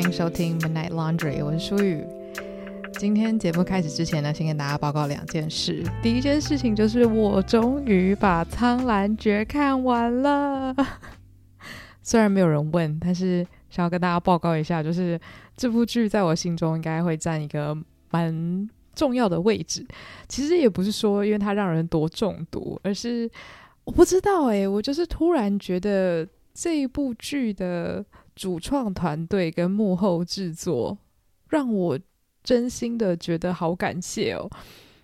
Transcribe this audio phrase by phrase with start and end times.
[0.00, 2.02] 欢迎收听 Midnight Laundry，我是舒雨。
[2.94, 5.84] 今天节目开始之前呢，先跟大家报告两件事。
[6.02, 10.74] 第一件事情就是我终于把《苍兰诀》看完了，
[12.02, 15.20] 虽然没有人问，但是想要跟大家报告一下，就是
[15.54, 17.76] 这部剧在我心中应该会占一个
[18.08, 19.86] 蛮重要的位置。
[20.26, 23.30] 其实也不是说因为它让人多中毒，而是
[23.84, 28.02] 我不知道诶，我就是突然觉得这一部剧的。
[28.40, 30.96] 主创团队跟幕后制作，
[31.50, 31.98] 让我
[32.42, 34.48] 真心的觉得好感谢哦。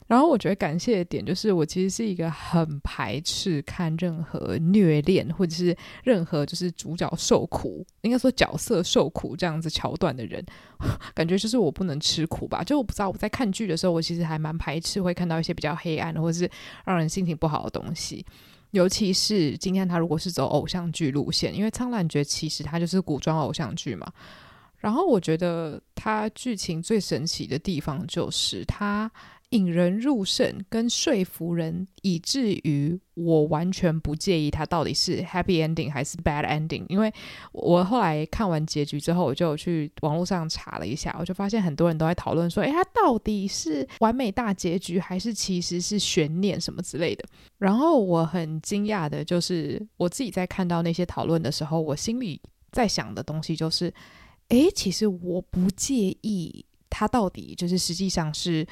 [0.07, 10.43] 然后我觉得感谢的点就是，我其实是一个很排斥看任何虐恋或者是任何就是主角受苦，应该说角色受苦这样子桥段的人，
[11.13, 12.65] 感觉就是我不能吃苦吧。
[12.65, 16.51] 就我不知道我在看剧的时候，我其实还蛮排斥会看到一些比较黑暗或者是
[16.87, 18.25] 让人心情不好的东西。
[18.71, 24.13] 尤其是今天他如果是走偶像剧路线，因为《苍兰诀》其实它就是古装偶像剧嘛。
[24.79, 29.11] 然后我觉得它剧情最神奇的地方就是它。
[29.51, 36.85] 引人入胜，跟说服人，以至于我完全不介意它到底是 happy ending 还是 bad ending。
[36.89, 37.13] 因为
[37.53, 47.25] 我后来看完结局之后，我就去网络上查了一下，我就发现很多人都在讨论说，诶，它到底是完美大结局，还是其实是悬念什么之类的。
[47.59, 52.41] 然后我很惊讶的就是，我自己在看到那些讨论的时候，我心里
[52.73, 53.95] 在想的东西就是，
[54.49, 58.67] 诶，其实我不介意它到底就是实际上是。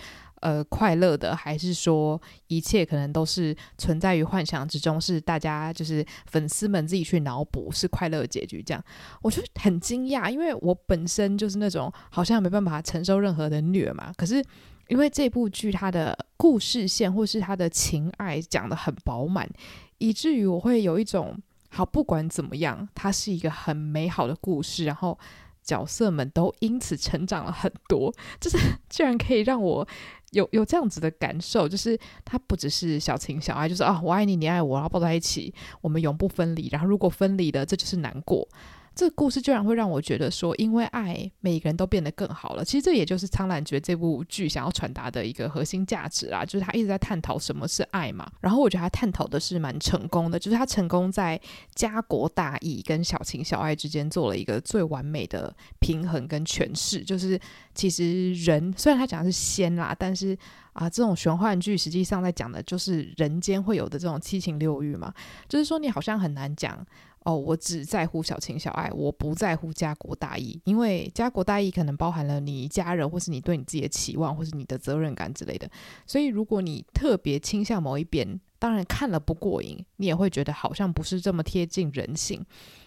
[0.45, 8.85] 呃，快乐的，还是说一切可能都是存在于幻想之中，是大家就是粉丝们自己去脑补是快乐结局这样，
[9.23, 14.45] 我就很惊讶，因为我本身就是那种好像没办法承受任何的虐嘛，可是
[14.89, 19.49] 因为这部剧它的故事线或是它的情爱讲得很饱满，
[19.97, 21.35] 以至于我会有一种
[21.71, 25.19] 好，不管怎么样，它是一个很美好的故事，然后
[25.65, 28.59] 角色们都因此成长了很多， 就是
[28.89, 29.87] 居然可以让我。
[30.31, 36.69] 有有这样子的感受，就是他不只是小情小爱，就是啊，我爱你，你爱我，然后抱在一起，我们永不分离。
[36.73, 38.49] 然后如果分离了，这就是难过。
[38.95, 42.65] 这个故事居然会让我觉得说，因为爱，每个人都变得更好了。
[42.65, 48.31] 其实这也就是《苍兰诀》这部剧想要传达的一个核心价值啦，就是他一直在探讨什么是爱嘛。
[48.41, 51.41] 然后我觉得他探讨的是蛮成功的，就是他成功在
[51.75, 57.03] 家国大义跟小情小爱之间做了一个最完美的平衡跟诠释。
[57.03, 57.39] 就是
[57.75, 60.39] 其实人虽然他讲的是仙啦，但是
[60.73, 65.13] 啊，这种玄幻剧实际上在讲的就是人间会有的这种七情六欲嘛。
[65.49, 66.87] 就是说你好像很难讲。
[67.25, 75.69] 哦，我只在乎小情小爱，我不在乎家国大义，因为家国大义可能包含了你家人，或是你对你自己的期望，或是你的责任感之类的。
[76.07, 82.45] 所以，如果你特别倾向某一边，当然看了不过瘾，你也会觉得好像不是这么贴近人性。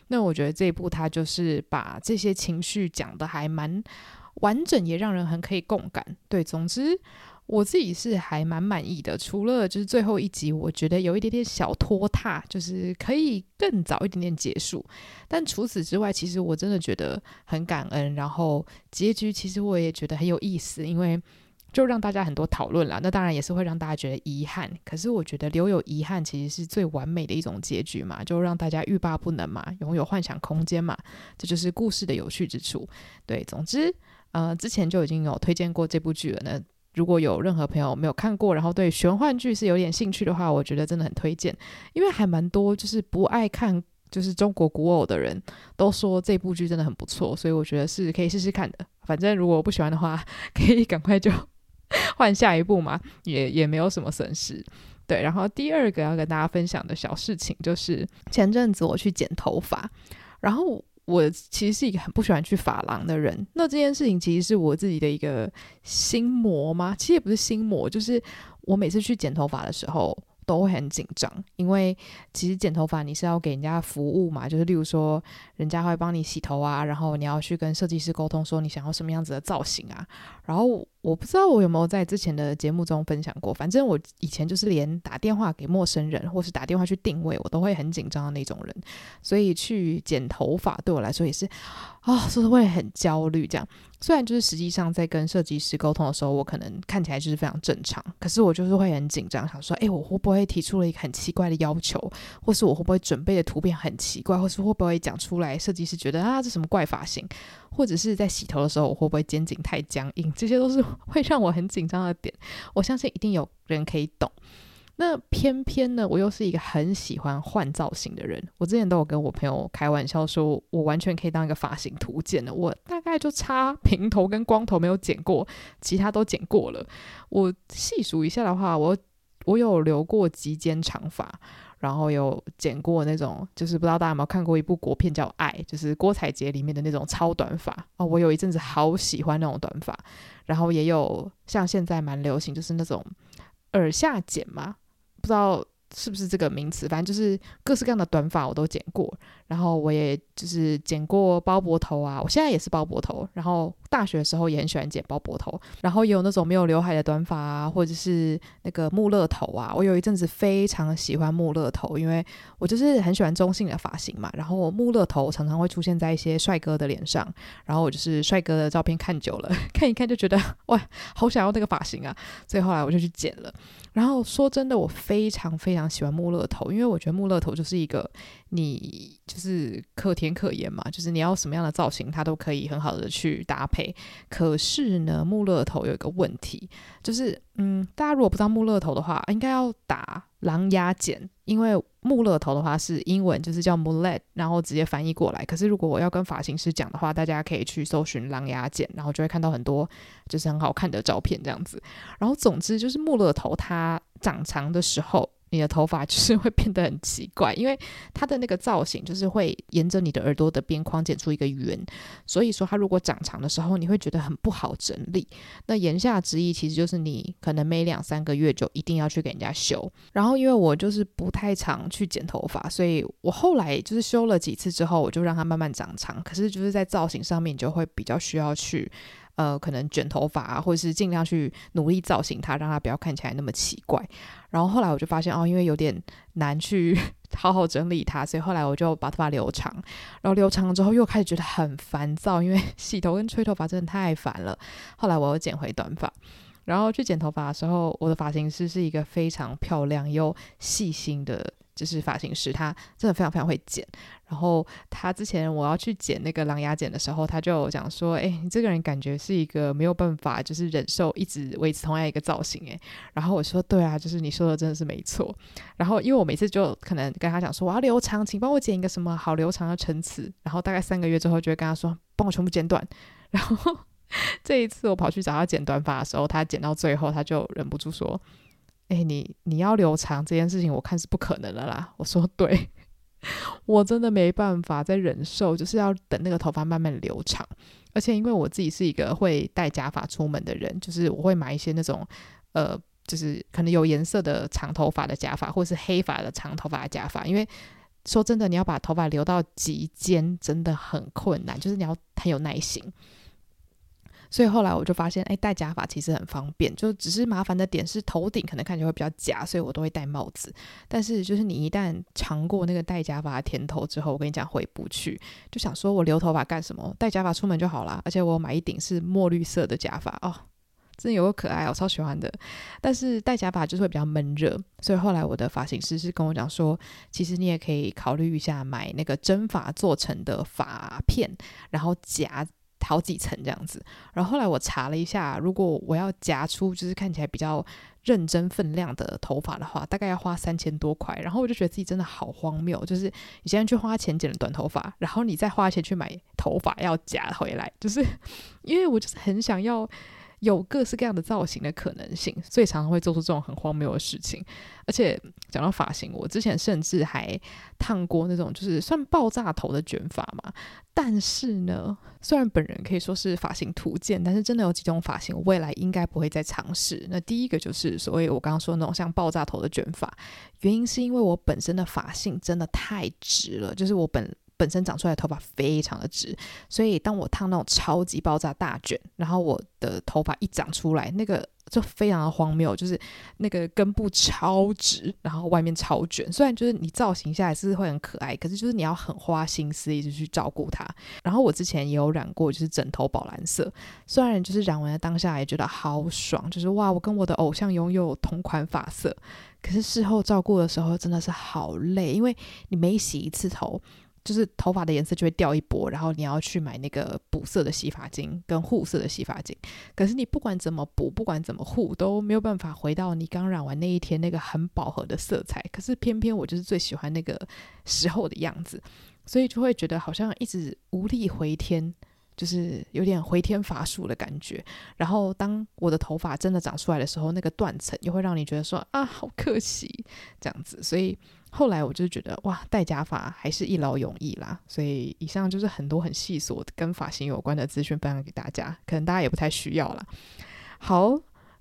[0.10, 3.84] 那我觉得这一部它就是把这些情绪讲得还蛮
[4.36, 6.16] 完整，也让人很可以共感。
[6.30, 7.00] 对，总之。
[7.48, 14.86] 我自己是还蛮满意的，除了就是最后一集，我觉得有一点点小拖沓，就是可以更早一点点结束。
[15.30, 18.16] 但除此之外，其实我真的觉得很感恩。
[18.16, 21.18] 然后结局其实我也觉得很有意思，因为
[21.72, 23.00] 就让大家很多讨论啦。
[23.02, 30.98] 那当然也是会让大家觉得遗憾，可是我觉得留有遗憾其实是最完美的一种结局嘛，就让大家欲罢不能嘛，拥有幻想空间嘛，
[31.38, 32.86] 这就是故事的有趣之处。
[33.26, 33.94] 对，总之，
[34.34, 36.62] 呃，之前就已经有推荐过这部剧了呢。
[36.98, 41.56] 如果有任何朋友没有看过，然后对玄幻剧是有点兴趣的话，我觉得真的很推荐，
[41.94, 45.42] 因为还蛮多就是不爱看就是中国古偶的人
[45.76, 48.86] 都说这部剧真的很不错，所以我觉得是可以试试看的。
[49.04, 50.22] 反正如果不喜欢的话，
[50.54, 51.32] 可以赶快就
[52.18, 54.62] 换下一部嘛，也也没有什么损失。
[55.06, 59.90] 对，然后第二个要跟大家分享的小事情就是前阵子我去剪头发，
[60.42, 60.84] 然后。
[61.08, 65.50] 我其实是一个很不喜欢去发廊的人，那这件事情其实是我自己的一个
[65.82, 66.94] 心魔吗？
[67.00, 68.22] 其实也不是心魔，就是
[68.64, 70.16] 我每次去剪头发的时候
[70.48, 71.96] 都会很紧张，因为
[72.34, 75.24] 其实剪头发你是要给人家服务嘛，就是例如说
[75.58, 80.08] 人家会帮你洗头啊，然后你要去跟设计师沟通说你想要什么样子的造型啊，
[80.46, 80.88] 然后。
[81.02, 88.76] 我不知道我有没有在之前的节目中分享过，反正我以前就是连打电话给陌生人，或是打电话去定位，我都会很紧张的那种人，
[89.22, 91.48] 所以去剪头发对我来说也是
[92.02, 93.66] 啊，就是会很焦虑这样。
[94.00, 102.00] 虽然就是实际上在跟设计师沟通的时候，我可能看起来就是非常正常，可是我就是会很紧张，想说，诶，我会不会提出了一个很奇怪的要求，
[102.42, 107.28] 或是我会不会准备的图片很奇怪，或是会不会讲出来设计师觉得啊，这什么怪发型。
[107.70, 110.34] 或者是在洗头的时候，我会不会肩颈太僵硬？
[110.36, 112.34] 这些都是 会让我很紧张的点。
[112.74, 114.32] 我相信一定有人可以懂。
[114.98, 118.46] 那偏偏呢，我又是一个很喜欢换造型的人。
[118.58, 122.54] 我之前都有跟我朋友开玩笑说，我完全可以当一个发型图鉴的。
[122.54, 125.48] 我大概就差平头跟光头没有剪过，
[125.82, 126.86] 其他都剪过了。
[127.30, 128.98] 我细数一下的话，我
[129.46, 131.40] 我有留过及肩长发。
[131.80, 138.06] 然后有剪过那种，就是不知道大家有没有看过一部国片叫《爱》，就是郭采洁里面的那种超短发哦。
[138.08, 139.96] 我有一阵子好喜欢那种短发，
[140.48, 143.06] 然后也有像现在蛮流行，就是那种
[143.74, 144.78] 耳下剪嘛，
[145.28, 145.64] 不知道。
[145.96, 146.86] 是不是这个名词？
[146.86, 149.08] 反正就是各式各样的短发我都剪过，
[149.48, 159.74] 然后我也就是剪过包脖头啊，我现在也是包脖头，然后大学的时候也很喜欢剪包脖头，然后也有那种没有刘海的短发啊，或者是那个穆勒头啊。
[159.76, 162.26] 我有一阵子非常喜欢穆勒头，因为
[162.60, 167.26] 我就是很喜欢中性的发型嘛，然后穆勒头常常会出现在一些帅哥的脸上，
[167.66, 170.82] 然后我就是帅哥的照片看久了， 看一看就觉得哇，
[171.16, 172.16] 好想要那个发型啊，
[172.46, 173.54] 所以后来我就去剪了。
[173.94, 178.08] 然后说真的，我非常非常喜欢穆勒头，因为我觉得穆勒头就是一个
[178.50, 183.94] 你就是可甜可盐嘛，就是你要什么样的造型，它都可以很好的去搭配。
[184.30, 186.70] 可是呢，穆勒头有一个问题，
[187.04, 191.72] 就是嗯，大家如果不知道穆勒头的话，应该要打狼牙剪，因为
[192.02, 195.44] 穆勒头的话是英文，就是叫 mullet，然后直接翻译过来。
[195.44, 199.90] 可是如果我要跟发型师讲的话，大家可以去搜寻狼牙剪，然后就会看到很多
[200.30, 201.82] 就是很好看的照片这样子。
[202.18, 205.30] 然后总之就是穆勒头它长长的时候。
[205.50, 207.78] 你的头发就是会变得很奇怪，因为
[208.14, 211.80] 它的那个造型就是会沿着你的耳朵的边框剪出一个圆，
[212.26, 215.28] 所以说它如果长长的时候，你会觉得很不好整理。
[215.68, 219.92] 那言下之意其实就是你可能每两三个月就一定要去给人家修。
[220.14, 226.22] 然后因为我就是不太常去剪头发，所以我后来就是修了几次之后，我就让它慢慢长长。
[226.24, 228.92] 可是就是在造型上面就会比较需要去。
[229.38, 234.04] 呃，可能卷头发啊，或者是尽量去努力造型它，让它不要看起来那么奇怪。
[234.50, 235.96] 然后后来我就发现哦，因为有点
[236.34, 237.00] 难去
[237.38, 239.72] 好好整理它，所以后来我就把头发留长。
[240.22, 244.58] 然后留长了之后，又开始觉得很烦躁，因为 洗头跟吹头发真的太烦了。
[244.98, 246.12] 后来我又剪回短发。
[246.66, 251.54] 然后去剪头发的时候，我的发型师是一个非常漂亮又细心的。
[251.78, 253.88] 就是发型师，他真的非常非常会剪。
[254.28, 262.78] 然后他之前我要去剪那个狼牙剪的时候，他就讲说：“哎，你这个人感觉是一个没有办法，就是忍受一直维持同样一个造型。”哎，
[263.14, 265.34] 然后我说：“对啊，就是你说的真的是没错。”
[265.78, 272.86] 然后因为我每次就可能跟他讲说：“我要留长，请帮我剪一个什么好留长的层次。”然后大概三个月之后，就会跟他说：“帮我全部剪短。”
[273.32, 273.78] 然后
[274.44, 278.20] 这一次我跑去找他剪短发的时候，他剪到最后，他就忍不住说。
[278.90, 281.94] 哎，你你要留长这件事情，我看是不可能的啦。
[281.98, 282.70] 我说对，
[283.66, 287.46] 我真的没办法再忍受，就是要等那个头发慢慢留长。
[287.94, 292.08] 而且因为我自己是一个会戴假发出门的人，就是我会买一些那种
[292.54, 297.26] 呃，就是可能有颜色的长头发的假发，或是黑发的长头发的假发。
[297.26, 297.48] 因为
[298.06, 302.82] 说真的，你要把头发留到及肩真的很困难，就是你要很有耐心。
[304.30, 310.54] 所以后来我就发现，哎，戴假发其实很方便，就只是麻烦的点是头顶可能看起来会比较假，所以我都会戴帽子。
[310.88, 315.20] 但是就是你一旦尝过那个戴假发的甜头之后，我跟你讲回不去，
[315.52, 316.94] 就想说我留头发干什么？
[317.00, 318.02] 戴假发出门就好啦。
[318.06, 320.34] 而且我买一顶是墨绿色的假发哦，
[320.98, 322.32] 真的有个可爱，我超喜欢的。
[322.82, 326.78] 但是戴假发就是会比较闷热，所以后来我的发型师是跟我讲说，
[327.12, 331.36] 其实你也可以考虑一下买那个真发做成的发片，
[331.70, 332.46] 然后夹。
[332.88, 337.66] 好几层这样子，然后后来我查了一下，如果我要夹出就是看起来比较
[338.06, 341.14] 认真分量的头发的话，大概要花三千多块。
[341.22, 343.06] 然后我就觉得自己真的好荒谬，就是
[343.44, 348.04] 你现在去花钱剪了短头发，然后你再花钱去买头发要夹回来，就是
[348.64, 349.88] 因为我就是很想要。
[350.40, 354.44] 有各式各样的造型的可能性，所以常常会做出这种很荒谬的事情。
[354.86, 357.40] 而且讲到发型，我之前甚至还
[357.80, 360.54] 烫过那种就是算爆炸头的卷发嘛。
[360.94, 367.06] 但是呢，虽然本人可以说是发型图鉴，但是真的有几种发型，我未来应该不会再尝试。
[367.10, 370.12] 那第一个就是所谓我刚刚说的那种像爆炸头的卷发，
[370.62, 374.36] 原因是因为我本身的发性真的太直了，就是我本。
[374.58, 376.36] 本身长出来的头发非常的直，
[376.68, 383.00] 所以当我烫那种超级爆炸大卷，然后我的头发一长出来，那个就非常的荒谬，就是
[383.38, 386.32] 那个根部超直，然后外面超卷。
[386.32, 390.88] 虽然就是你造型下来是会很可爱，可是就是你要很花心思一直去照顾它。
[391.24, 393.72] 然后我之前也有染过，就是枕头宝蓝色，
[394.08, 399.16] 虽然就是染完的当下也觉得好爽，就是哇，我跟我的偶像拥有同款发色。
[399.62, 402.36] 可是事后照顾的时候真的是好累，因为
[402.70, 403.80] 你每洗一次头。
[404.28, 409.56] 就是头发的颜色就会掉一波，然后你要去买那个补色的洗发精跟护色的洗发精。
[409.96, 415.64] 可是你不管怎么补，不管怎么护，都没有办法回到你刚染完那一天那个很饱和的色彩。
[415.72, 417.40] 可是偏偏我就是最喜欢那个
[417.86, 418.84] 时候的样子，
[419.26, 421.94] 所以就会觉得好像一直无力回天。
[422.36, 424.64] 就是有点回天乏术的感觉，
[424.96, 430.06] 然后当我的头发真的长出来的时候，那个断层又会让你觉得说啊，好可惜
[430.40, 430.84] 这样子。
[430.84, 431.18] 所以
[431.50, 434.60] 后来我就觉得哇，戴假发还是一劳永逸啦。
[434.68, 440.06] 所以以上就是很多很细琐跟发型有关的资讯分享给大家，可能大家也不太需要啦。
[440.80, 441.20] 好。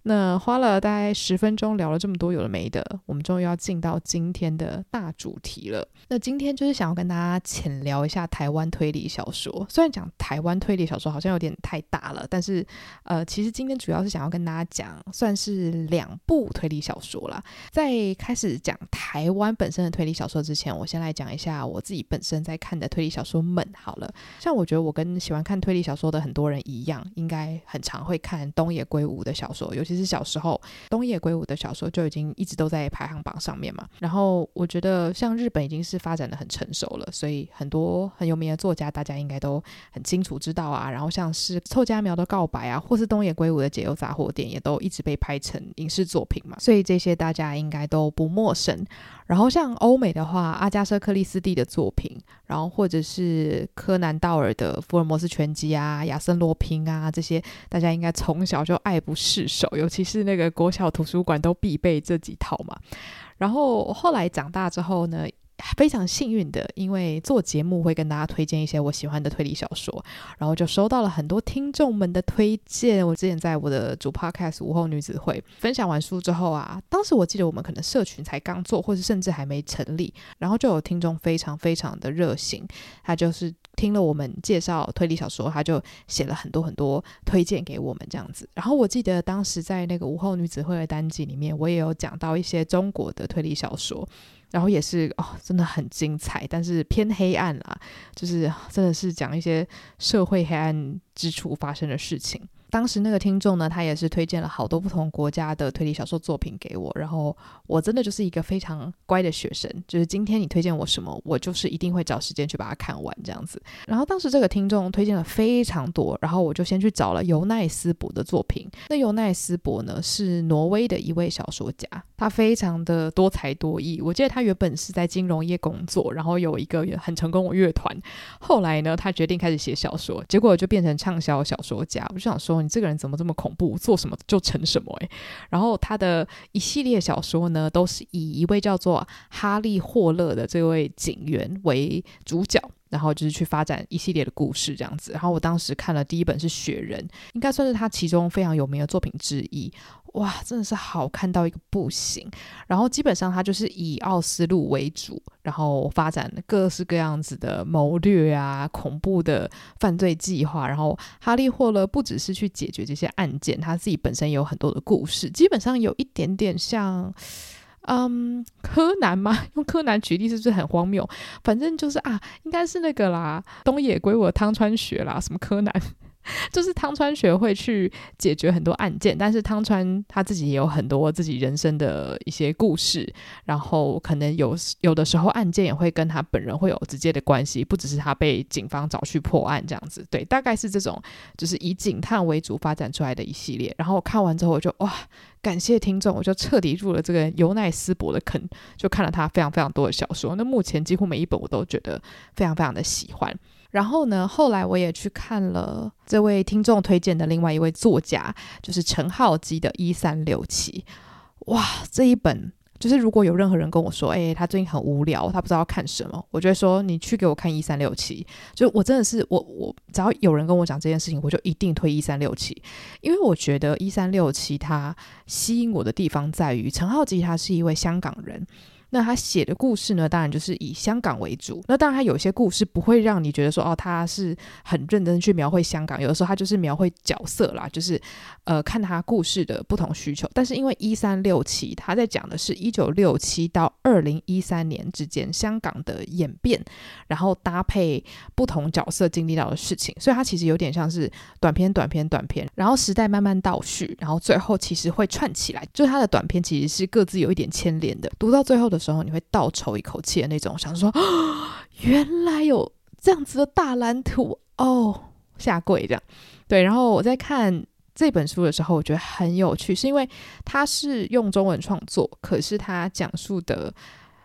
[0.09, 5.85] 那花了大概十分钟聊了这么多有的没的，我们终于要进到今天的大主题了。
[6.07, 9.67] 那今天就是想要跟大家浅聊一下台湾推理小说。
[9.69, 12.65] 虽然讲台湾推理小说好像有点太大了，但是
[13.03, 17.43] 呃，其实今天主要是想要跟大家讲，算是两部推理小说啦。
[17.73, 24.09] 在开始讲台湾本身的推理小说之前，我先来讲一下我自己本身在看的推理小说们好了。
[24.39, 29.96] 像我觉得我跟喜欢看推理小说的很多人一样，应该很常会看东野圭吾的小说，尤其。
[29.97, 30.61] 其实小时候，
[30.91, 33.89] 东野圭吾的小说就已经一直都在排行榜上面嘛。
[33.99, 40.91] 然后我觉得，像日本已经是发展的很成熟了，所以很多很有名的作家，大家应该都很清楚知道啊。
[40.91, 46.59] 然后像是凑佳苗的《告白》啊，或是东野圭吾的《解忧杂货店》，也都一直被拍成影视作品嘛。
[46.61, 48.85] 所以这些大家应该都不陌生。
[49.27, 62.77] 然后像欧美的话，阿加莎·克里斯蒂的作品，然后或者是柯南·道尔的《福尔摩斯全集》啊，亚森·罗平啊，这些大家应该从小就爱不释手，尤其是那个国小图书馆都必备这几套嘛。
[63.37, 65.27] 然后后来长大之后呢，
[65.77, 70.05] 非常幸运的，因为做节目会跟大家推荐一些我喜欢的推理小说，
[70.39, 73.07] 然后就收到了很多听众们的推荐。
[73.07, 82.67] 我之前在我的主 podcast 午后女子会分享完书之后啊，当时我记得我们可能社群才刚做，或者甚至还没成立，然后就有听众非常非常的热心，
[83.03, 88.49] 他就是听了我们介绍推理小说，他就写了很多很多推荐给我们这样子。
[88.55, 94.07] 然后我记得当时在那个午后女子会的单集里面，我也有讲到一些中国的推理小说。
[94.57, 97.79] 然后也是哦，真的很精彩，但是偏黑暗啦，
[98.15, 102.41] 就是真的是讲一些社会黑暗之处发生的事情。
[102.71, 113.63] 当时那个听众呢，他也是推荐了好多不同国家的推理小说作品给我，然后我真的就是一个非常乖的学生，就是今天你推荐我什么，我就是一定会找时间去把它看完这样子。
[113.87, 118.69] 然后当时这个听众推荐了非常多，然后我就先去找了尤奈斯博的作品。
[118.89, 124.01] 那尤奈斯博呢，是挪威的一位小说家，他非常的多才多艺。
[124.03, 127.97] 我记得他原本是在金融业工作，然后有一个很成功的乐团，
[128.41, 132.05] 后来呢，他决定开始写小说，结果就变成畅销小说家。
[132.09, 132.56] 我就想说。
[132.63, 133.77] 你这个人怎么这么恐怖？
[133.79, 135.11] 做什么就成什么诶，
[135.51, 145.13] 然后他的一系列小说呢，都是以一位叫做哈利·霍勒的这位警员为主角，然后就是去发展一系列的故事这样子。
[145.13, 147.01] 然后我当时看了第一本是《雪人》，
[147.33, 149.73] 应该算是他其中非常有名的作品之一。
[150.17, 152.27] 哇，真的是好看到一个不行！
[152.67, 160.67] 然后基本上他就是以奥斯陆为主，然后发展各式各样子的谋略啊、恐怖的犯罪计划。
[160.67, 167.13] 然后哈利霍勒不只是去解决这些案件，他自己本身也有很多的故事，基本上有一点点像，
[167.83, 169.45] 嗯，柯南嘛。
[169.57, 171.07] 用柯南举例是不是很荒谬？
[171.45, 175.83] 反正就是啊，应该是那个啦，东野圭吾的汤川学啦，什么柯南。
[176.53, 183.13] 就是汤川学会去解决很多案件，但是汤川他自己也有很多自己人生的一些故事，
[183.45, 190.05] 然后可能有有的时候案件也会跟他本人会有直接的关系，不只是他被警方找去破案这样子。
[190.11, 191.01] 对，大概是这种，
[191.37, 193.75] 就是以警探为主发展出来的一系列。
[193.79, 194.93] 然后我看完之后，我就哇，
[195.41, 198.41] 感谢听众，我就彻底入了这个尤奈斯博的坑，
[198.77, 200.35] 就看了他非常非常多的小说。
[200.37, 202.01] 那目前几乎每一本我都觉得
[202.35, 203.35] 非常非常的喜欢。
[203.71, 210.85] 然后呢，后来我也去看了这位听众推荐的另外一位作家，就是陈浩基的《一三六七》。
[211.53, 218.25] 哇，这一本就是如果有任何人跟我说，哎，他最近很无聊，他不知道看什么，我就会说，你去给我看《一三六七》。
[218.55, 222.55] 就我真的是我我只要有人跟我讲这件事情，我就一定推《一三六七》，
[223.01, 224.95] 因为我觉得《一三六七》它
[225.27, 228.47] 吸引我的地方在于陈浩基他是一位香港人。
[228.97, 231.63] 那他写的故事呢，当然就是以香港为主。
[231.69, 234.35] 那当然，他有些故事不会让你觉得说，哦，他是
[234.65, 236.01] 很认真去描绘香港。
[236.01, 238.01] 有的时候，他就是描绘角色啦，就是
[238.45, 240.27] 呃，看他故事的不同需求。
[240.33, 246.59] 但是，因为一三六七，他在讲的是一九六七到二零一三年之间香港的演变，
[247.07, 248.03] 然后搭配
[248.35, 255.69] 不同角色经历到的事情，所以他其实有点像是短篇、短篇、短篇，然后时代慢慢倒叙，然后最后其实会串起来。
[255.75, 258.77] 就是他的短篇其实是各自有一点牵连的，读到最后的。
[258.93, 260.93] 时候，你会倒抽一口气的那种，想说
[261.81, 265.03] 原来有这样子的大蓝图哦，
[265.39, 266.03] 下跪这样。
[266.49, 270.09] 对，然后我在看这本书的时候，我觉得很有趣，是因为
[270.45, 273.73] 它是用中文创作，可是它讲述的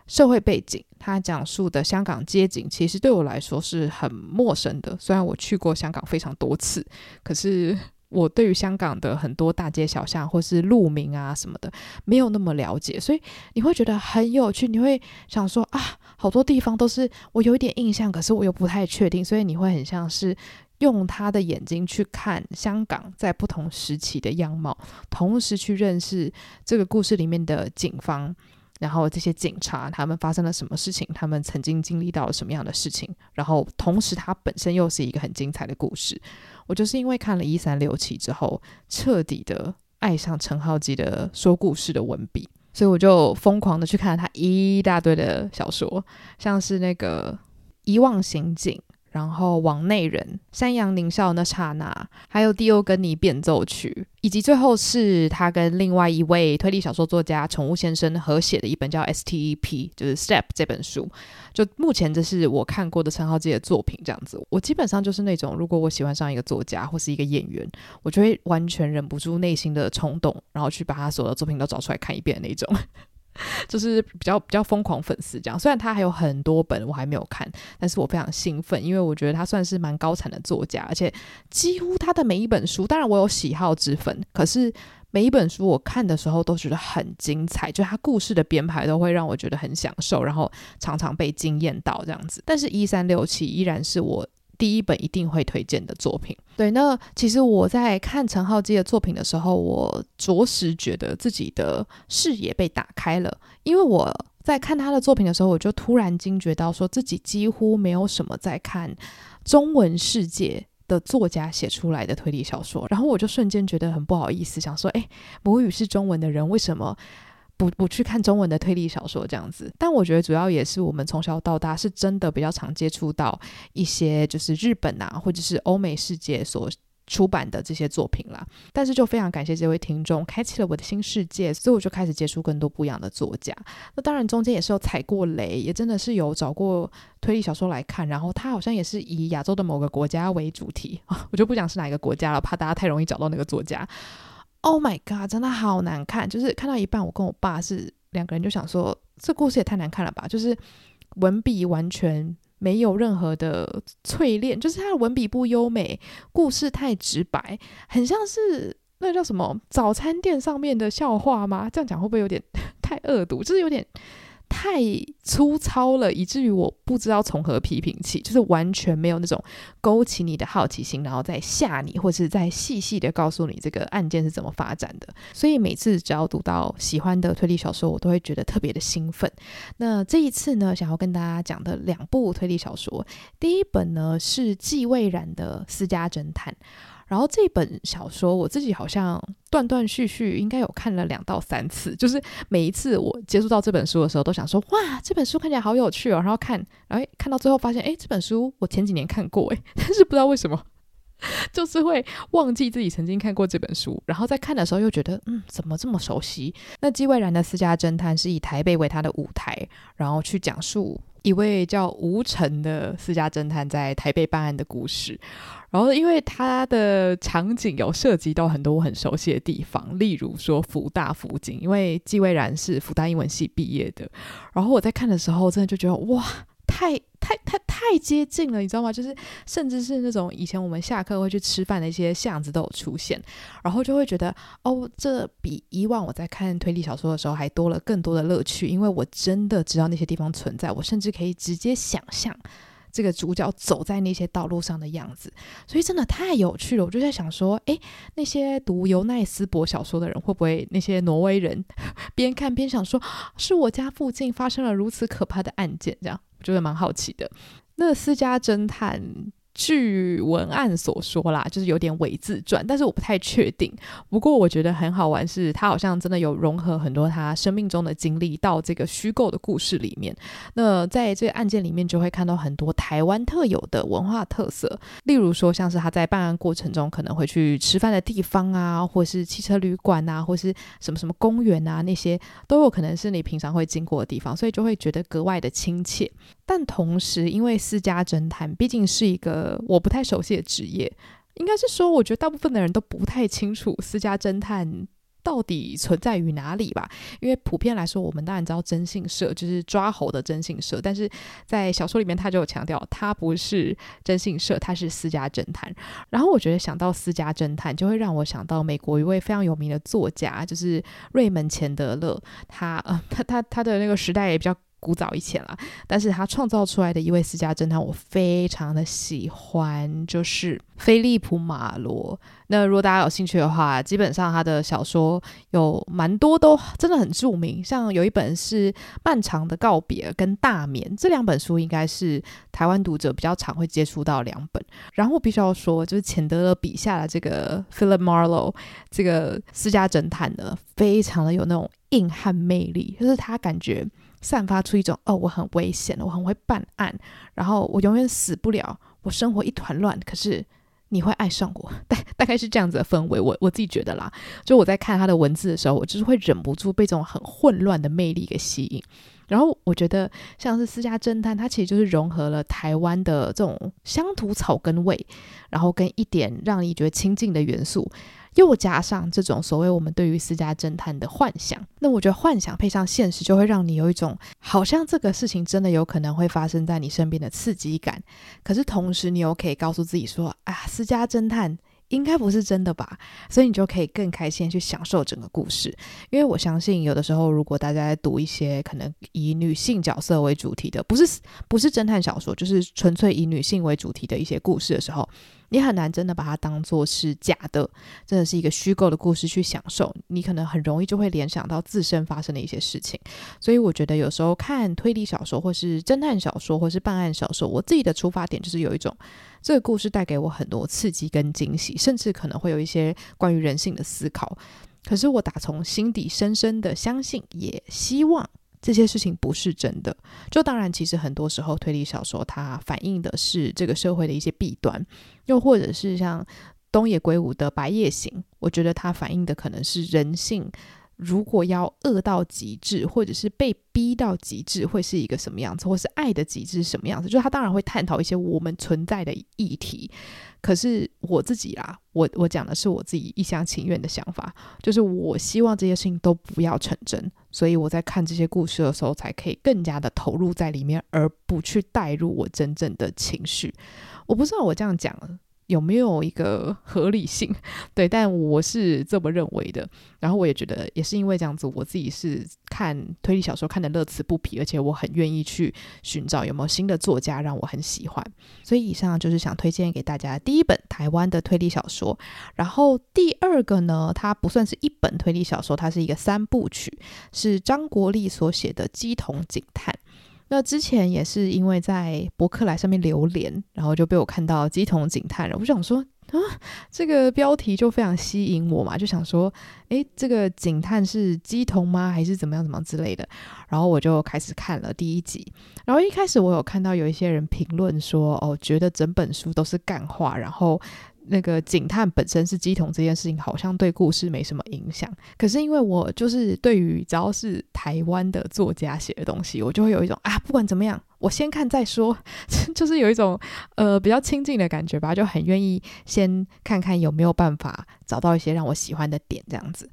[0.06, 4.96] 社会背景，它讲述的香港街景，其实对我来说是很陌生的。
[5.00, 6.86] 虽然我去过香港非常多次，
[7.22, 7.76] 可是
[8.12, 11.72] 我对于香港的很多大街小巷或是路名啊什么的，
[12.04, 13.20] 没有那么了解，所以
[13.54, 14.68] 你会觉得很有趣。
[14.68, 15.80] 你会想说啊，
[16.16, 20.36] 好多地方都是我有一点印象，可是我又不太确定，所以你会很像是。
[20.78, 24.76] 用他的眼睛去看香港在不同时期的样貌，
[25.08, 26.28] 同时去认识
[26.64, 28.34] 这个故事里面的警方，
[28.82, 36.20] 然后这些警察他们发生了什么事情，他们曾经经历到了什么样的事情，然后同时它本身又是一个很精彩的故事。
[36.66, 46.04] 我就是因为看了一三六七之后，彻底的爱上陈浩基的说故事的文笔，所以我就疯狂的去看他一大堆的小说，
[46.40, 47.38] 像是那个
[47.84, 48.82] 遗忘刑警。
[49.12, 59.58] 然后王内人、山羊獰笑那刹那，还有蒂欧根尼变奏曲，以及最后是他跟另外一位推理小说作家宠物先生合写的一本叫《STEP》，
[59.94, 61.08] 就是 Step 这本书。
[61.52, 64.42] 就目前这是我看过的陈浩基的作品，这样子。
[64.48, 67.68] 我基本上就是那种，如果我喜欢上一个作家或是一个演员，
[68.02, 72.74] 我就会完全忍不住内心的冲动，然后去把他所有的作品都找出来看一遍的那种。
[73.68, 81.12] 就是比较比较疯狂粉丝这样，虽然他还有很多本我还没有看，但是我非常兴奋，因为我觉得他算是蛮高产的作家，而且
[81.50, 84.72] 几乎他的每一本书，当然我有喜好之分，可是
[85.10, 92.42] 每一本书我看的时候都觉得很精彩，就他故事的编排都会让我觉得很享受，然后常常被惊艳到这样子。
[92.44, 94.28] 但是一三六七依然是我。
[94.62, 96.36] 第一本一定会推荐的作品。
[96.56, 103.38] 对，那其实我在看陈浩基的作品的时候，我着实觉得自己的视野被打开了。
[103.64, 104.08] 因为我
[104.44, 108.94] 在看他的作品的时候，我就突然惊觉到，说自己几乎没有什么在看
[109.44, 115.08] 中文世界的作家写出来的推理小说，然后我就瞬间觉得很不好意思，想说，诶，
[115.42, 116.96] 母语是中文的人，为什么？
[117.62, 123.38] 不不去看中文的推理小说这样子，但我觉得主要也是我们从小到大是真的比较常接触到
[123.72, 126.68] 一些就是日本啊或者是欧美世界所
[127.06, 128.44] 出版的这些作品啦。
[128.72, 133.54] 但是就非常感谢这位听众开启了我的新世界，所以我就开始接触更多不一样的作家。
[133.94, 143.86] 那当然中间也是有踩过雷，也真的是有找过推理小说来看，然后他好像也是以亚洲的某个国家为主题啊， 我就不讲是哪一个国家了，怕大家太容易找到那个作家。
[144.62, 146.28] Oh my god，真的好难看！
[146.28, 150.26] 就是看到一半，我跟我爸是两个人就想说，这故事也太难看了吧！
[150.28, 150.56] 就是
[151.16, 155.98] 文笔完全没有任何的淬炼，就是他的文笔不优美，
[156.32, 161.68] 故事太直白，很像是那叫什么早餐店上面的笑话吗？
[161.68, 162.40] 这样讲会不会有点
[162.80, 163.42] 太恶毒？
[163.42, 163.84] 就是有点。
[164.52, 164.82] 太
[165.24, 169.42] 粗糙了，以至于我不知道从何批评起，就是完全没有那种
[169.80, 175.08] 勾起你的好奇心，然后再吓你，或是再细细的告诉你这个案件是怎么发展的。
[175.32, 179.30] 所以每次只要读到喜欢的推理小说，我都会觉得特别的兴奋。
[179.78, 183.04] 那这一次呢，想要跟大家讲的两部推理小说，
[183.40, 186.54] 第一本呢是纪蔚然的《私家侦探》。
[187.12, 196.22] 然后这本小说我自己好像断断续续应该有看了两到三次，就是每一次我接触到这本书的时候，都想说哇，这本书看起来好有趣哦。
[196.22, 200.64] 然后看，然后看到最后发现，哎，这本书我前几年看过，哎， 但是不知道为什么，
[201.52, 204.02] 就是会忘记自己曾经看过这本书。
[204.06, 206.54] 然后在看的时候又觉得，嗯，怎么这么熟悉？
[206.80, 215.18] 那纪蔚然的《私家侦探》是以台北为他的舞台，然后去讲述一位叫吴成的私家侦探在台北办案的故事。
[215.70, 224.06] 然后，因为他的场景有涉及到很多我很熟悉的地方，例如说福大附近，因为纪蔚然是福大英文系毕业的。
[224.52, 226.22] 然后我在看的时候，真的就觉得哇，
[226.74, 228.90] 太太太太接近了，你知道吗？
[228.90, 229.14] 就是
[229.46, 233.22] 甚至是那种以前我们下课会去吃饭的一些巷子都有出现，
[233.62, 242.34] 然后就会觉得哦，这比以往我在看推理小说的时候还多了更多的乐趣，因为我真的知道那些地方存在，我甚至可以直接想象。
[242.90, 245.32] 这个主角走在那些道路上的样子，
[245.66, 246.84] 所以真的太有趣了。
[246.84, 247.80] 我就在想说，诶，
[248.16, 251.64] 那些读尤奈斯伯小说的人，会不会那些挪威人
[252.14, 253.00] 边看边想说，
[253.38, 255.96] 是我家附近发生了如此可怕的案件？
[256.02, 257.30] 这样我觉得蛮好奇的。
[257.76, 259.00] 那私家侦探
[259.54, 263.72] 据文案所说啦，就是有点伪自传，但是我不太确定。
[264.08, 270.14] 不过我觉得很好玩，是他好像真的有融合很多他生命中的经历到这个虚构的故事里面。
[270.54, 286.10] 那在这个案件里面，就会看到很多台湾特有的文化特色，例如说像是他在办案过程中可能会去吃饭的地方啊，或是汽车旅馆啊，或是什么什么公园啊，那些都有可能是你平常会经过的地方，所以就会觉得格外的亲切。
[286.44, 290.90] 但同时，因为私家侦探毕竟是一个呃我不太熟悉的职业，
[291.34, 294.86] 应该是说，我觉得大部分的人都不太清楚私家侦探
[295.24, 296.88] 到底存在于哪里吧。
[297.20, 301.10] 因为普遍来说，我们当然知道征信社就是抓猴的征信社，但是
[301.44, 305.74] 在小说里面他就有强调，他不是征信社，他是私家侦探。
[306.10, 312.20] 然后我觉得想到私家侦探，就会让我想到美国一位非常有名的作家，就是瑞门钱德勒。
[312.46, 314.54] 他呃，他他他的那个时代也比较。
[314.82, 322.18] 古早以前了，但是他创造出来的一位私家侦探，我非常的喜欢，就是菲利普马罗。
[322.48, 328.72] 那如果大家有兴趣的话，基本上他的小说有蛮多都真的很著名，像有一本是
[329.04, 334.60] 《漫长的告别》跟《大眠》这两本书，应该是台湾读者比较常会接触到两本。
[334.94, 338.52] 然后我必须要说，就是钱德勒笔下的这个 Philip Marlowe
[338.90, 343.86] 这个私家侦探呢，非常的有那种硬汉魅力，就是他感觉。
[344.22, 346.98] 散发出一种哦，我很危险，我很会办案，
[347.34, 350.42] 然后我永远死不了，我生活一团乱，可是
[350.88, 354.10] 你会爱上我， 大大概是这样子的氛围，我我自己觉得啦。
[354.44, 358.82] 就我在看他的文字的时候，我就是会忍不住被这种很混乱的魅力给吸引。
[359.28, 365.06] 然后我觉得像是私家侦探，它其实就是融合了台湾的这种乡土草根味，
[365.48, 367.90] 然后跟一点让你觉得亲近的元素。
[368.34, 378.02] 又加上这种所谓我们对于私家侦探的幻想，那我觉得幻想配上现实，就会让你有一种好像这个事情真的有可能会发生在你身边的刺激感。
[378.42, 381.56] 可是同时，你又可以告诉自己说：“啊，私家侦探
[381.88, 385.68] 应该不是真的吧？”所以你就可以更开心去享受整个故事。
[386.08, 391.06] 因为我相信，有的时候如果大家在读一些可能以女性角色为主题的，不是
[391.48, 395.06] 不是侦探小说，就是纯粹以女性为主题的一些故事的时候。
[395.52, 397.68] 你很难真的把它当做是假的，
[398.06, 399.94] 真的是一个虚构的故事去享受。
[400.06, 402.98] 你可能很容易就会联想到自身发生的一些事情。
[403.38, 408.96] 所以我觉得有时候看推理小说，或是侦探小说，或是办案小说，我自己的出发点就是有一种
[409.42, 414.38] 这个故事带给我很多刺激跟惊喜，甚至可能会有一些关于人性的思考。
[414.88, 418.26] 可是我打从心底深深的相信，也希望。
[418.62, 419.94] 这些事情不是真的，
[420.30, 424.86] 就当然，其实很多时候推理小说它反映的是这个社会的一些弊端，
[425.26, 426.24] 又或者是像
[426.70, 430.48] 东野圭吾的《白夜行》，我觉得它反映的可能是人性，
[430.96, 439.90] 如果要恶到极致，或者是被逼到极致，会是一个什么样子，或是爱的极致是什么样子，就是他当然会探讨一些我们存在的议题。
[440.40, 453.54] 可是我自己啦，我我讲的是我自己一厢情愿的想法，就是我希望这些事情都不要成真，所以我在看这些故事的时候，才可以更加的投入在里面，而不去带入我真正的情绪。
[454.06, 455.18] 我不知道我这样讲了。
[455.52, 457.32] 有没有一个合理性？
[457.74, 459.68] 对，但我是这么认为的。
[460.00, 468.04] 然后我也觉得，也是因为这样子，我自己是看推理小说看得乐此不疲，而且我很愿意去寻找有没有新的作家让我很喜欢。
[468.42, 471.96] 所以以上就是想推荐给大家第一本台湾的推理小说。
[472.34, 476.76] 然后第二个呢，它不算是一本推理小说，它是一个三部曲，
[477.12, 479.72] 是张国立所写的《鸡同警探》。
[480.32, 485.36] 那之前也是因为在博客来上面留连，然后就被我看到《鸡同警探》了。
[485.36, 486.16] 我就想说啊，
[486.70, 489.30] 这个标题就非常吸引我嘛，就想说，
[489.68, 491.90] 诶，这个警探是鸡同吗？
[491.90, 493.06] 还是怎么样怎么样之类的？
[493.46, 495.30] 然后我就开始看了第一集。
[495.66, 500.58] 然后一开始我有看到有一些人评论说，哦，觉得整本书都是干话，然后。
[501.06, 504.90] 那个警探本身是鸡桶这件事情，好像对故事没什么影响。
[505.18, 511.96] 可是因为我就是对于只要是台湾的作家写的东西，我就会有一种啊，不管怎么样，我先看再说，
[512.54, 513.18] 就是有一种
[513.56, 519.68] 呃比较亲近的感觉吧，就很愿意先看看有没有办法找到一些让我喜欢的点，这样子。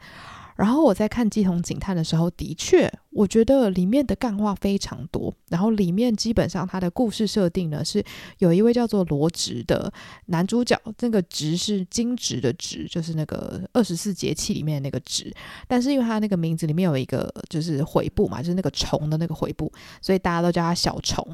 [0.60, 5.34] 然后我在看《鸡同警探》的时候，的确，我觉得里面的干话非常多。
[5.48, 8.04] 然后里面基本上它的故事设定呢，是
[8.40, 9.90] 有一位叫做罗植的
[10.26, 15.34] 男主角，那个“植”是金直的“直”，就是那个 二十四节气里面的那个“直”。
[15.66, 19.72] 但是因为他那个名字里面有一个就是“悔部”嘛，就是那个虫的那个“悔部”，
[20.04, 21.26] 所以大家都叫他小虫，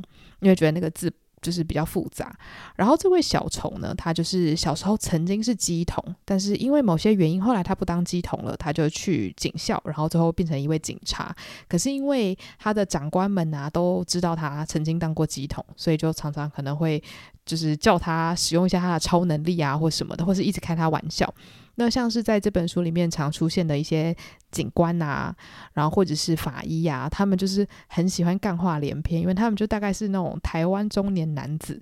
[0.42, 1.12] 因为觉得那个字。
[1.46, 2.36] 就是比较复杂。
[2.76, 11.36] 然后这位小虫呢，他就是小时候曾经是鸡童，但是因为某些原因，后来他不当鸡童了，他就去警校，然后最后变成一位警察。
[11.68, 17.02] 可是因为他的长官们啊都知道他曾经当过鸡童，所以就常常可能会
[17.46, 21.32] 就是叫他使用一下他的超能力啊，或什么的，或是一直开他玩笑。
[21.76, 24.16] 那像是在这本书里面常出现的一些
[24.52, 25.36] 警官啊，
[25.74, 31.82] 然后或者是法医啊，他们就是很喜欢干话连篇，因为他们就大概是那种台湾中年男子。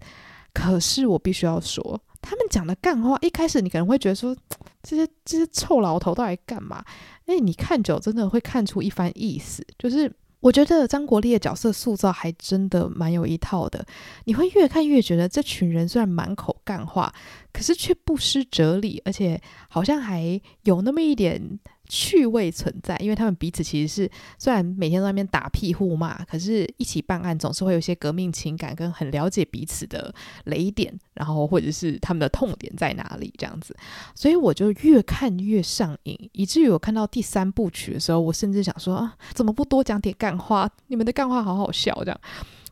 [0.54, 4.36] 可是我必须要说，他们讲的干话，一开始你可能会觉得说，
[4.82, 6.84] 这些这些臭老头到底干嘛？
[7.26, 10.12] 哎，你看久真的会看出一番意思，就是。
[10.44, 13.86] 我觉得张国立的角色塑造还真的蛮有一套的，
[14.26, 17.14] 你会越看越觉得这群人虽然满口干话，
[17.54, 21.60] 可是却不失哲理，而且好像还有那么一点。
[21.90, 30.14] 趣味存在，因为他们彼此其实是虽然每天在那边打屁互骂，可是一起办案总是会有一些革命情感跟很了解彼此的
[30.46, 33.76] 雷点，然后或者是他们的痛点在哪里这样子，
[34.16, 40.70] 所以我就越看越上瘾，以至于我看到第三部曲的时候，我甚至想说啊，怎么不多讲点干话？
[40.88, 42.22] 你们的干话好好笑这样，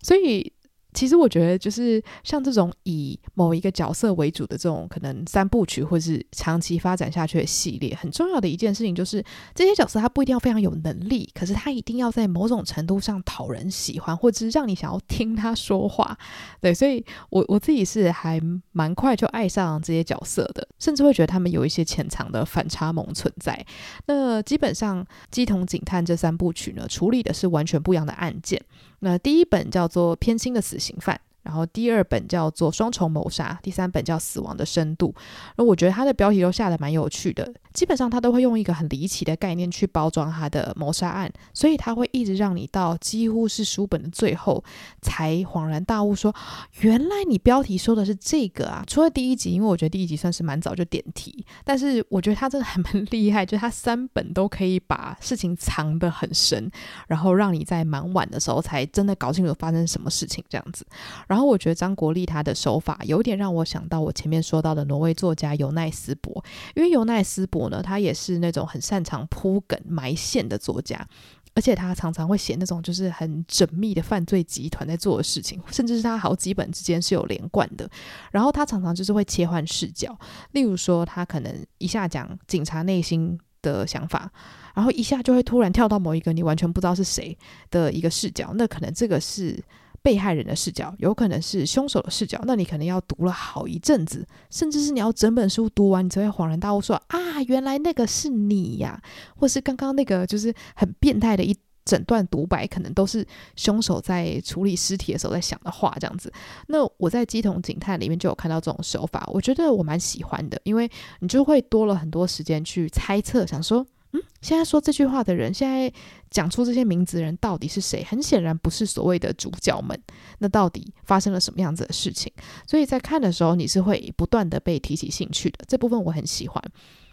[0.01, 0.51] 所以。
[0.93, 9.23] 其实我觉得，就是像这种以某一个角色为主的这种可能三部曲，或是长期发展下去的系列，很重要的一件事情就是，
[9.55, 16.17] 这些角色他不一定要非常有能力，可是他一定要在某种程度上讨人喜欢，或者是让你想要听他说话。
[16.59, 18.39] 对，所以我我自己是还
[18.71, 23.65] 蛮快就爱上这些角色的，甚至会觉得他们有一些潜藏的反差萌存在。
[24.07, 28.61] 那基本上《乩童警探》这三部曲呢，处理的是完全不一样的案件。
[29.03, 31.19] 那第一本叫做《偏心的死刑犯》。
[31.43, 35.13] 然后第二本叫做《双重谋杀》，第三本叫《死亡的深度》。
[35.55, 44.63] 而我觉得它的标题都下得蛮有趣的，基本上它都会用一个很离奇的概念去包装它的谋杀案，所以它会一直让你到几乎是书本的最后
[45.01, 46.33] 才恍然大悟说，
[46.81, 48.83] 原来你标题说的是这个啊！
[48.87, 56.69] 除了第一集，因为我觉得第一集算是蛮早就点题，但是我觉得它真的还蛮厉害，就是它三本都可以把事情藏得很深，
[57.07, 60.85] 然后让你在蛮晚的时候才真的搞清楚发生什么事情这样子。
[61.31, 66.43] 然后我觉得张国立他的手法有点让我想到我前面说到的挪威作家尤奈斯伯，
[66.75, 71.07] 因为尤奈斯伯呢，他也是那种很擅长铺梗埋线的作家，
[71.53, 77.89] 而且他常常会写那种就是很缜密的犯罪集团在做的事情，甚至是他好几本之间是有连贯的。
[78.33, 80.13] 然后他常常就是会切换视角，
[80.51, 84.29] 例如说他可能一下讲警察内心的想法，
[84.75, 87.37] 然后一下就会突然跳到某一个你完全不知道是谁
[87.69, 89.63] 的一个视角，那可能这个是。
[90.03, 99.01] 被害人的视角，有可能是凶手的视角，那你可能要读了好一阵子，甚至是你要整本书读完，你才会恍然大悟说，啊，原来那个是你呀，
[99.35, 106.31] 或是刚刚那个就是很变态的一整段独白，可能都是凶手在处理尸体的时候在想的话，这样子。
[106.67, 113.85] 那我在《鸡同警探》里面就有看到这种手法，我觉得我蛮喜欢的，因为你就会多了很多时间去猜测，想说。
[114.13, 115.89] 嗯，现在说这句话的人，现在
[116.31, 118.03] 讲出这些名字的人到底是谁？
[118.03, 120.01] 很显然不是所谓的主角们。
[120.39, 122.33] 那到底发生了什么样子的事情？
[122.65, 125.59] 所以在看的时候，你是会不断的被提起兴趣的。
[125.67, 126.63] 这部分我很喜欢。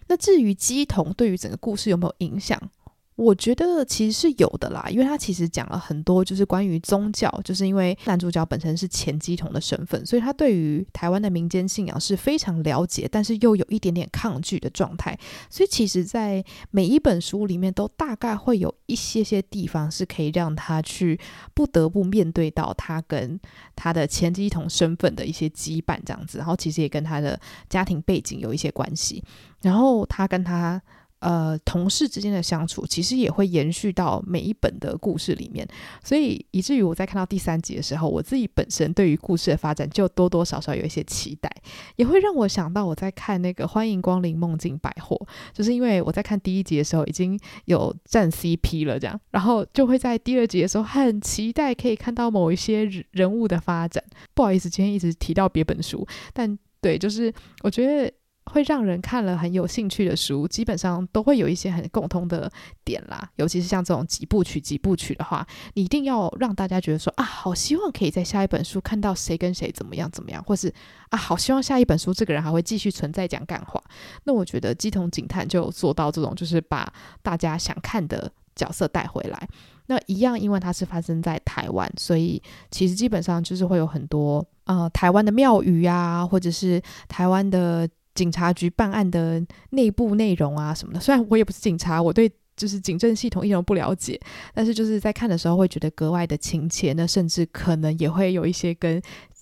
[0.07, 2.59] 那至于鸡同对于整个故事有没有影响？
[3.19, 15.19] 我觉得其实是有的啦，因为他其实讲了很多，就是关于宗教，就是因为男主角本身是前乩童的身份，所以他对于台湾的民间信仰是非常了解，但是又有一点点抗拒的状态。
[15.51, 21.19] 所以其实，在每一本书里面，都大概会有一些些地方是可以让他去
[21.55, 23.37] 不得不面对到他跟
[23.75, 26.39] 他的前乩童身份的一些羁绊，这样子。
[26.39, 29.25] 然后其实也跟他的家庭背景有一些关系。
[29.61, 30.81] 然后他跟他。
[31.21, 35.67] 呃，同事之间的相处其实也会延续到每一本的故事里面，
[36.05, 41.51] 所以以至于我在看到第三集的时候，我自己本身对于故事的发展就多多少少有一些期待，
[41.97, 45.17] 也会让我想到我在看那个《欢迎光临梦境百货》，
[45.53, 54.01] 就是因为我在看第一集的时候已经有站 CP 了，这样，然后就会在第二集的时候很期待可以看到某一些人物的发展。
[54.35, 58.13] 不好意思，今天一直提到别本书，但对，就是我觉得。
[58.49, 62.51] 会让人看了很有兴趣的书，基本上都会有一些很共通的
[62.85, 63.29] 点啦。
[63.37, 70.73] 尤其是像这种几部曲、几部曲的话，你一定要让大家觉得说啊，好希望可以在下一本书看到谁跟谁怎么样怎么样，或是
[71.11, 73.83] 啊，好希望下一本书这个人还会继续存在讲干话。
[74.25, 76.91] 那我觉得《乩童警探》就做到这种，就是把
[77.23, 79.49] 大家想看的角色带回来。
[79.87, 87.89] 那一样，因为它是发生在台湾，所以其实基本上就是会有很多呃台湾的庙宇啊，或者是台湾的。
[88.19, 94.21] 警察局办案的内部内容啊什么的，虽然我也不是警察，我对就是警政系统一点都不了解，
[94.53, 99.01] 但是就是在看的时候会觉得格外的亲切，那甚至可能也会有一些跟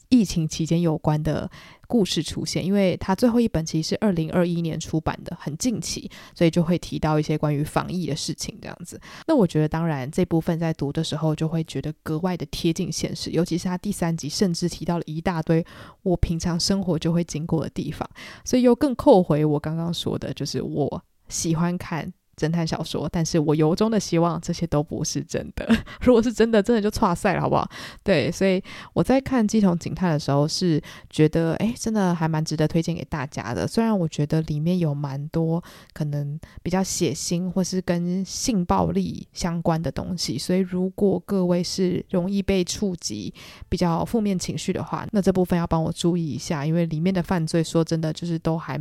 [0.08, 1.50] 疫情期间有关的
[1.86, 9.00] 故事出现，因为它最后一本其实是二零二一年出版的，很近期，所以就会提到一些关于防疫的事情这样子。
[9.26, 15.64] 那我觉得，当然这部分在读的时候就会觉得格外的贴近现实，尤其是他第三集甚至提到了一大堆
[16.02, 18.08] 我平常生活就会经过的地方，
[18.44, 22.12] 所以又更扣回我刚刚说的，就是我喜欢看。
[22.36, 25.66] 侦探小说，但是我由衷的希望这些都不是真的。
[26.02, 27.66] 如果是真的，真的就挫赛了，好不好？
[28.04, 33.66] 对，所以我在看《乩童警探》的时候，是觉得，哎，真的还蛮值得推荐给大家的。
[33.66, 35.62] 虽然我觉得里面有蛮多
[35.94, 43.32] 可能比较血腥或是跟性暴力相关的东西，所以如果各位是容易被触及
[43.68, 48.78] 比较负面情绪的话，那这部分要帮我注意一下，因为里面的犯罪，说真的，就是都还。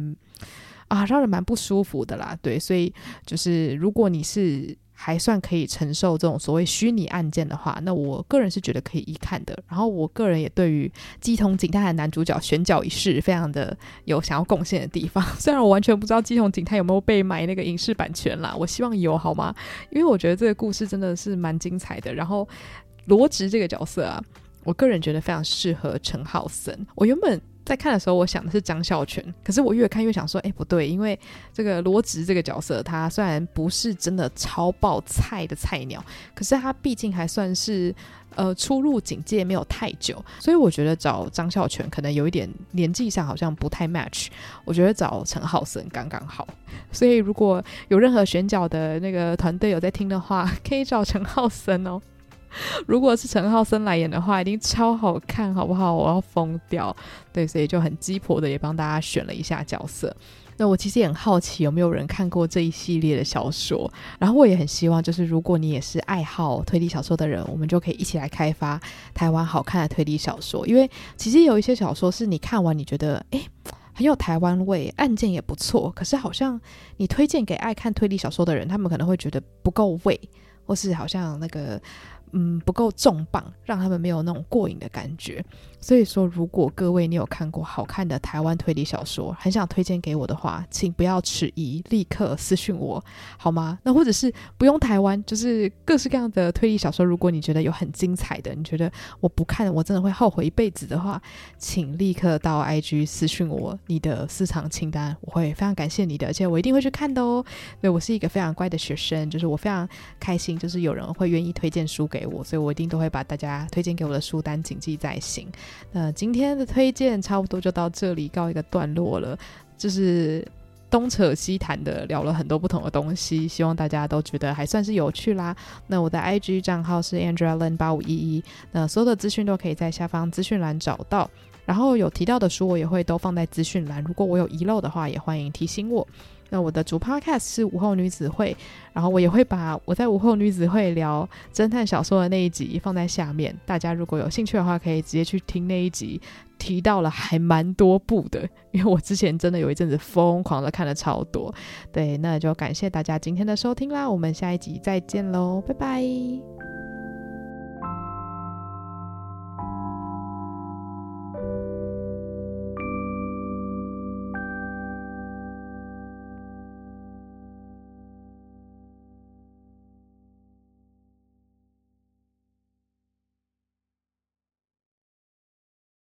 [0.88, 2.94] 啊，让人蛮不舒服的啦，对，所以
[3.26, 9.58] 就是如果你是还算可以承受这种所谓虚拟案件的话，那我个人是觉得可以一看的。
[9.68, 10.90] 然后我个人也对于
[11.22, 15.22] 乩童警探的男主角选角一事非常的有想要贡献的地方。
[15.38, 19.54] 虽然我完全不知道乩童警探有没有被买那个影视版权啦，我希望有好吗？
[19.92, 22.14] 因为我觉得这个故事真的是蛮精彩的。
[22.14, 22.48] 然后
[23.08, 24.24] 罗直这个角色啊，
[24.64, 26.88] 我个人觉得非常适合陈浩森。
[26.96, 27.42] 我原本。
[27.66, 31.20] 在看的时候，我想的是张孝全，可是我越看越想说，哎，不对，因为
[31.52, 36.04] 这个罗直这个角色，他虽然不是真的超爆菜的菜鸟，
[36.36, 37.94] 可是他毕竟还算是
[38.36, 44.28] 呃初入警界没有太久，所以我觉得找张孝全可能有一点年纪上好像不太 match，
[44.64, 46.48] 我觉得找陈浩森刚刚好。
[46.92, 52.00] 所以如果有任何选角的那个团队有在听的话，可以找陈浩森哦。
[52.88, 55.94] 如果是陈浩森来演的话，一定超好看，好不好？
[55.94, 56.96] 我要疯掉。
[57.32, 60.16] 对，所以就很鸡婆的也帮大家选了一下角色。
[60.58, 63.92] 那我其实也很好奇，有没有人看过这一系列的小说？
[64.18, 68.80] 然后我也很希望，就是如果你也是爱好推理小说的人，我们就可以一起来开发
[69.14, 70.66] 台湾好看的推理小说。
[70.66, 73.46] 因为其实有一些小说是你看完你觉得，诶，
[73.92, 76.58] 很有台湾味，案件也不错，可是好像
[76.96, 80.18] 你推荐给爱看推理小说的人，他们可能会觉得不够味，
[80.66, 81.82] 或是好像那个。
[82.32, 85.44] 嗯，不够重磅，让他们没有那种过瘾的感觉。
[85.80, 93.04] 所以说，如果各位你有看过好看的台湾推理小说，很想推荐给我的话，请不要迟疑，立刻私讯我，
[93.38, 93.78] 好吗？
[93.84, 101.22] 那或者是不用台湾，就是各式各样的推理小说，如果你觉得有很精彩的，你觉得我不看我真的会后悔一辈子的话，
[101.60, 107.46] 请立刻到 IG 私讯我你的私藏清单，我会非常感谢你的，而且我一定会去看的哦。
[107.80, 109.88] 对，我是一个非常乖的学生，就是我非常
[110.20, 115.48] 开心，就是有人会愿意推荐书给我，所以我一定都会把大家推荐给我的书单谨记在心。
[115.92, 119.38] 那今天的推荐差不多就到这里告一个段落了，
[119.78, 120.48] 就是
[120.90, 125.54] 东扯西谈的聊了很多不同的东西，希望大家都觉得还算是有趣啦。
[125.88, 131.30] 那我的 IG 账号是 Andrea Lin 八五一一，那所有的资讯都可以在下方资讯栏找到，
[131.66, 136.08] 然后有提到的书我也会都放在资讯栏，如果我有遗漏的话，也欢迎提醒我。
[136.56, 138.56] 那我的主 podcast 是午后女子会，
[138.94, 146.22] 然后我也会把我在午后女子会聊侦探小说的那一集放在下面，大家如果有兴趣的话，可以直接去听那一集，
[146.58, 151.54] 提到了还蛮多部的，因为我之前真的有一阵子疯狂的看了超多。
[151.92, 156.75] 对，那就感谢大家今天的收听啦，我们下一集再见喽，拜拜。